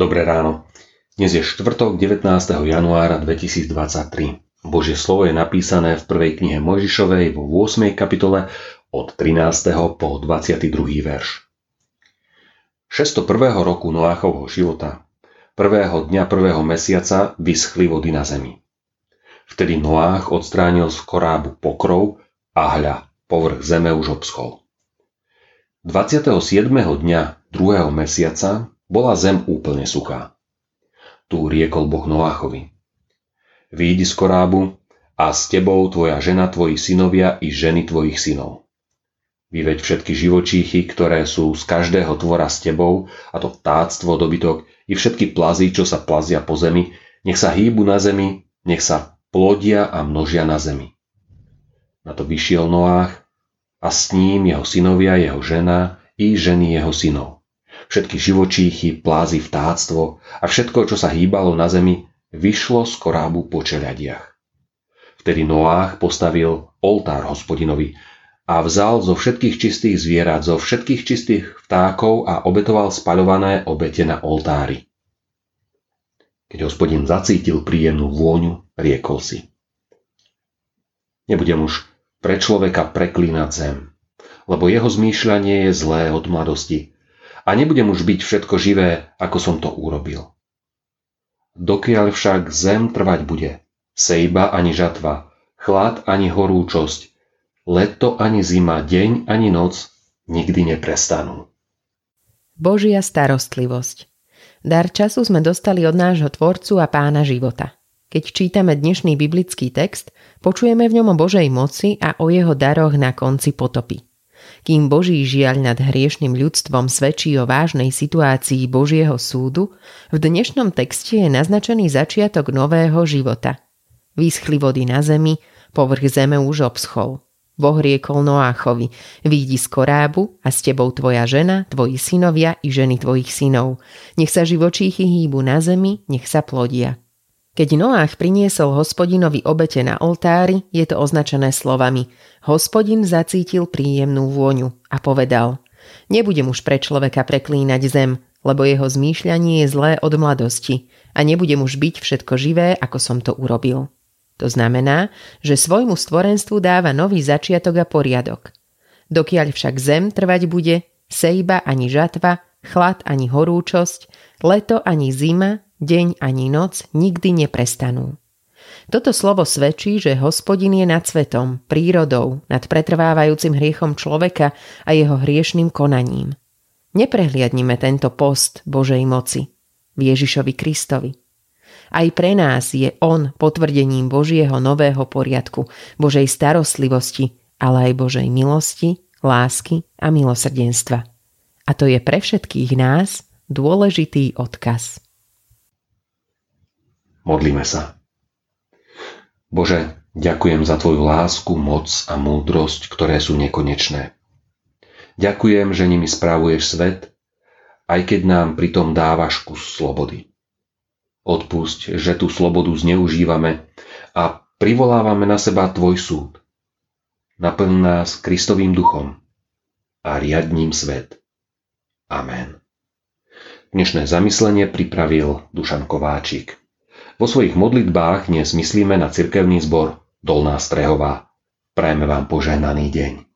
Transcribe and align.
Dobré 0.00 0.24
ráno. 0.24 0.64
Dnes 1.20 1.36
je 1.36 1.44
štvrtok 1.44 2.00
19. 2.00 2.24
januára 2.64 3.20
2023. 3.20 4.40
Božie 4.64 4.96
slovo 4.96 5.28
je 5.28 5.36
napísané 5.36 6.00
v 6.00 6.08
prvej 6.08 6.40
knihe 6.40 6.56
Mojžišovej 6.56 7.36
vo 7.36 7.44
8. 7.44 7.92
kapitole 7.92 8.48
od 8.96 9.12
13. 9.12 9.44
po 10.00 10.16
22. 10.16 11.04
verš. 11.04 11.44
601. 12.88 13.60
roku 13.60 13.92
Noáchovho 13.92 14.48
života, 14.48 15.04
prvého 15.52 16.08
dňa 16.08 16.24
prvého 16.32 16.64
mesiaca 16.64 17.36
vyschli 17.36 17.84
vody 17.84 18.08
na 18.08 18.24
zemi. 18.24 18.56
Vtedy 19.52 19.76
Noách 19.76 20.32
odstránil 20.32 20.88
z 20.88 20.96
korábu 21.04 21.60
pokrov 21.60 22.24
a 22.56 22.72
hľa, 22.72 23.04
povrch 23.28 23.60
zeme 23.60 23.92
už 23.92 24.16
obschol. 24.16 24.64
27. 25.84 26.32
dňa 26.72 27.52
druhého 27.52 27.92
mesiaca 27.92 28.72
bola 28.90 29.14
zem 29.14 29.46
úplne 29.46 29.86
suchá. 29.86 30.34
Tu 31.30 31.38
riekol 31.46 31.86
Boh 31.86 32.10
Noáchovi. 32.10 32.74
Výjdi 33.70 34.02
z 34.02 34.14
korábu 34.18 34.74
a 35.14 35.30
s 35.30 35.46
tebou 35.46 35.86
tvoja 35.86 36.18
žena, 36.18 36.50
tvoji 36.50 36.74
synovia 36.74 37.38
i 37.38 37.54
ženy 37.54 37.86
tvojich 37.86 38.18
synov. 38.18 38.66
Vyveď 39.54 39.78
všetky 39.78 40.10
živočíchy, 40.10 40.90
ktoré 40.90 41.22
sú 41.22 41.54
z 41.54 41.62
každého 41.70 42.18
tvora 42.18 42.50
s 42.50 42.62
tebou, 42.62 43.06
a 43.30 43.38
to 43.38 43.50
vtáctvo, 43.50 44.18
dobytok 44.18 44.66
i 44.90 44.98
všetky 44.98 45.34
plazy, 45.38 45.70
čo 45.70 45.86
sa 45.86 46.02
plazia 46.02 46.42
po 46.42 46.58
zemi, 46.58 46.90
nech 47.22 47.38
sa 47.38 47.54
hýbu 47.54 47.86
na 47.86 48.02
zemi, 48.02 48.46
nech 48.66 48.82
sa 48.82 49.18
plodia 49.30 49.86
a 49.86 50.02
množia 50.02 50.42
na 50.42 50.58
zemi. 50.58 50.98
Na 52.02 52.14
to 52.14 52.26
vyšiel 52.26 52.66
Noách 52.66 53.22
a 53.78 53.90
s 53.90 54.10
ním 54.10 54.50
jeho 54.50 54.66
synovia, 54.66 55.14
jeho 55.18 55.38
žena 55.42 56.02
i 56.18 56.34
ženy 56.34 56.74
jeho 56.74 56.90
synov 56.90 57.39
všetky 57.90 58.16
živočíchy, 58.16 59.02
plázy, 59.02 59.42
vtáctvo 59.42 60.22
a 60.22 60.46
všetko, 60.46 60.86
čo 60.86 60.96
sa 60.96 61.10
hýbalo 61.10 61.58
na 61.58 61.66
zemi, 61.66 62.06
vyšlo 62.30 62.86
z 62.86 62.94
korábu 63.02 63.50
po 63.50 63.66
čeliadiach. 63.66 64.30
Vtedy 65.20 65.42
Noách 65.44 65.98
postavil 65.98 66.70
oltár 66.80 67.26
hospodinovi 67.28 67.98
a 68.46 68.62
vzal 68.62 69.02
zo 69.02 69.18
všetkých 69.18 69.56
čistých 69.58 69.96
zvierat, 69.98 70.46
zo 70.46 70.56
všetkých 70.56 71.02
čistých 71.02 71.44
vtákov 71.66 72.30
a 72.30 72.46
obetoval 72.46 72.94
spaľované 72.94 73.66
obete 73.66 74.06
na 74.06 74.22
oltári. 74.22 74.86
Keď 76.50 76.66
hospodin 76.66 77.04
zacítil 77.04 77.62
príjemnú 77.66 78.10
vôňu, 78.10 78.70
riekol 78.78 79.18
si. 79.22 79.50
Nebudem 81.30 81.62
už 81.62 81.86
pre 82.18 82.42
človeka 82.42 82.90
preklínať 82.90 83.50
zem, 83.50 83.76
lebo 84.50 84.66
jeho 84.66 84.86
zmýšľanie 84.86 85.70
je 85.70 85.72
zlé 85.74 86.10
od 86.10 86.26
mladosti 86.26 86.90
a 87.44 87.50
nebudem 87.56 87.88
už 87.90 88.04
byť 88.06 88.20
všetko 88.20 88.54
živé, 88.60 89.10
ako 89.16 89.38
som 89.40 89.56
to 89.58 89.72
urobil. 89.72 90.36
Dokiaľ 91.58 92.14
však 92.14 92.48
zem 92.54 92.94
trvať 92.94 93.20
bude, 93.26 93.50
sejba 93.92 94.54
ani 94.54 94.72
žatva, 94.72 95.34
chlad 95.58 96.06
ani 96.06 96.30
horúčosť, 96.30 97.10
leto 97.66 98.16
ani 98.16 98.40
zima, 98.40 98.80
deň 98.80 99.28
ani 99.28 99.48
noc 99.52 99.90
nikdy 100.30 100.76
neprestanú. 100.76 101.50
Božia 102.54 103.00
starostlivosť 103.00 104.10
Dar 104.60 104.92
času 104.92 105.24
sme 105.24 105.40
dostali 105.40 105.88
od 105.88 105.96
nášho 105.96 106.28
Tvorcu 106.28 106.76
a 106.84 106.86
Pána 106.88 107.24
života. 107.24 107.80
Keď 108.12 108.24
čítame 108.34 108.76
dnešný 108.76 109.16
biblický 109.16 109.72
text, 109.72 110.12
počujeme 110.44 110.84
v 110.84 111.00
ňom 111.00 111.14
o 111.14 111.16
Božej 111.16 111.48
moci 111.48 111.96
a 111.96 112.18
o 112.20 112.28
jeho 112.28 112.52
daroch 112.52 112.92
na 112.98 113.16
konci 113.16 113.56
potopy. 113.56 114.09
Kým 114.62 114.92
Boží 114.92 115.24
žiaľ 115.24 115.72
nad 115.72 115.78
hriešným 115.80 116.36
ľudstvom 116.36 116.92
svedčí 116.92 117.34
o 117.40 117.48
vážnej 117.48 117.88
situácii 117.94 118.68
Božieho 118.68 119.16
súdu, 119.16 119.72
v 120.12 120.18
dnešnom 120.20 120.70
texte 120.70 121.20
je 121.20 121.28
naznačený 121.32 121.88
začiatok 121.88 122.52
nového 122.52 123.00
života. 123.08 123.60
Výschli 124.14 124.60
vody 124.60 124.84
na 124.84 125.00
zemi, 125.00 125.40
povrch 125.72 126.12
zeme 126.12 126.36
už 126.36 126.66
obschol. 126.66 127.24
Boh 127.60 127.76
riekol 127.76 128.24
Noáchovi, 128.24 128.88
výjdi 129.20 129.60
z 129.60 129.66
korábu 129.68 130.40
a 130.40 130.48
s 130.48 130.64
tebou 130.64 130.88
tvoja 130.96 131.28
žena, 131.28 131.68
tvoji 131.68 132.00
synovia 132.00 132.56
i 132.64 132.72
ženy 132.72 132.96
tvojich 132.96 133.28
synov. 133.28 133.84
Nech 134.16 134.32
sa 134.32 134.48
živočíchy 134.48 135.04
hýbu 135.04 135.44
na 135.44 135.60
zemi, 135.60 136.00
nech 136.08 136.24
sa 136.24 136.40
plodia. 136.40 136.96
Keď 137.60 137.76
Noách 137.76 138.16
priniesol 138.16 138.72
hospodinovi 138.72 139.44
obete 139.44 139.84
na 139.84 140.00
oltári, 140.00 140.64
je 140.72 140.80
to 140.88 140.96
označené 140.96 141.52
slovami 141.52 142.08
Hospodin 142.48 143.04
zacítil 143.04 143.68
príjemnú 143.68 144.32
vôňu 144.32 144.72
a 144.88 144.96
povedal 144.96 145.60
Nebudem 146.08 146.48
už 146.48 146.64
pre 146.64 146.80
človeka 146.80 147.20
preklínať 147.20 147.82
zem, 147.84 148.16
lebo 148.48 148.64
jeho 148.64 148.88
zmýšľanie 148.88 149.60
je 149.60 149.76
zlé 149.76 149.92
od 150.00 150.08
mladosti 150.16 150.88
a 151.12 151.20
nebudem 151.20 151.60
už 151.60 151.76
byť 151.76 152.00
všetko 152.00 152.32
živé, 152.40 152.80
ako 152.80 152.96
som 152.96 153.20
to 153.20 153.36
urobil. 153.36 153.92
To 154.40 154.48
znamená, 154.48 155.12
že 155.44 155.60
svojmu 155.60 156.00
stvorenstvu 156.00 156.64
dáva 156.64 156.96
nový 156.96 157.20
začiatok 157.20 157.76
a 157.76 157.84
poriadok. 157.84 158.56
Dokiaľ 159.12 159.52
však 159.52 159.76
zem 159.76 160.08
trvať 160.08 160.48
bude, 160.48 160.88
sejba 161.12 161.60
ani 161.68 161.92
žatva, 161.92 162.40
chlad 162.64 163.04
ani 163.04 163.28
horúčosť, 163.28 164.08
leto 164.48 164.80
ani 164.80 165.12
zima, 165.12 165.60
deň 165.80 166.20
ani 166.20 166.52
noc 166.52 166.84
nikdy 166.92 167.44
neprestanú. 167.44 168.20
Toto 168.92 169.10
slovo 169.10 169.48
svedčí, 169.48 169.98
že 169.98 170.18
hospodin 170.20 170.76
je 170.76 170.86
nad 170.86 171.02
svetom, 171.02 171.64
prírodou, 171.66 172.44
nad 172.46 172.64
pretrvávajúcim 172.66 173.56
hriechom 173.56 173.96
človeka 173.96 174.52
a 174.84 174.90
jeho 174.92 175.16
hriešným 175.18 175.72
konaním. 175.72 176.36
Neprehliadnime 176.92 177.78
tento 177.78 178.10
post 178.10 178.66
Božej 178.66 179.02
moci 179.06 179.46
Ježišovi 179.94 180.52
Kristovi. 180.54 181.10
Aj 181.90 182.06
pre 182.14 182.38
nás 182.38 182.70
je 182.74 182.94
On 183.02 183.30
potvrdením 183.34 184.06
Božieho 184.06 184.62
nového 184.62 185.06
poriadku, 185.06 185.66
Božej 185.98 186.26
starostlivosti, 186.30 187.34
ale 187.58 187.90
aj 187.90 187.92
Božej 187.98 188.26
milosti, 188.30 189.02
lásky 189.22 189.82
a 189.98 190.10
milosrdenstva. 190.10 191.02
A 191.66 191.70
to 191.74 191.86
je 191.86 191.98
pre 192.02 192.18
všetkých 192.18 192.74
nás 192.78 193.26
dôležitý 193.50 194.38
odkaz. 194.38 195.02
Modlíme 197.24 197.64
sa. 197.66 198.00
Bože, 199.50 199.98
ďakujem 200.14 200.62
za 200.62 200.78
Tvoju 200.78 201.02
lásku, 201.02 201.52
moc 201.58 201.90
a 202.06 202.14
múdrosť, 202.14 202.86
ktoré 202.86 203.18
sú 203.18 203.34
nekonečné. 203.34 204.14
Ďakujem, 205.20 205.74
že 205.74 205.90
nimi 205.90 206.06
správuješ 206.06 206.78
svet, 206.78 207.12
aj 207.90 208.06
keď 208.06 208.20
nám 208.24 208.48
pritom 208.54 208.94
dávaš 208.94 209.42
kus 209.42 209.60
slobody. 209.74 210.30
Odpusť, 211.26 211.98
že 211.98 212.14
tú 212.14 212.30
slobodu 212.30 212.70
zneužívame 212.72 213.66
a 214.14 214.40
privolávame 214.56 215.26
na 215.26 215.36
seba 215.36 215.68
Tvoj 215.68 215.98
súd. 215.98 216.30
Naplň 217.42 217.72
nás 217.80 218.20
Kristovým 218.20 218.72
duchom 218.76 219.18
a 220.06 220.16
riadním 220.16 220.72
svet. 220.72 221.18
Amen. 222.08 222.60
Dnešné 223.72 224.04
zamyslenie 224.04 224.68
pripravil 224.68 225.44
Dušan 225.56 225.88
Kováčik. 225.88 226.59
Vo 227.20 227.28
svojich 227.28 227.52
modlitbách 227.52 228.32
dnes 228.32 228.56
myslíme 228.56 228.96
na 228.96 229.12
cirkevný 229.12 229.60
zbor 229.60 230.00
Dolná 230.24 230.56
Strehová. 230.56 231.28
Prajeme 231.76 232.08
vám 232.08 232.24
požehnaný 232.24 232.88
deň. 232.88 233.29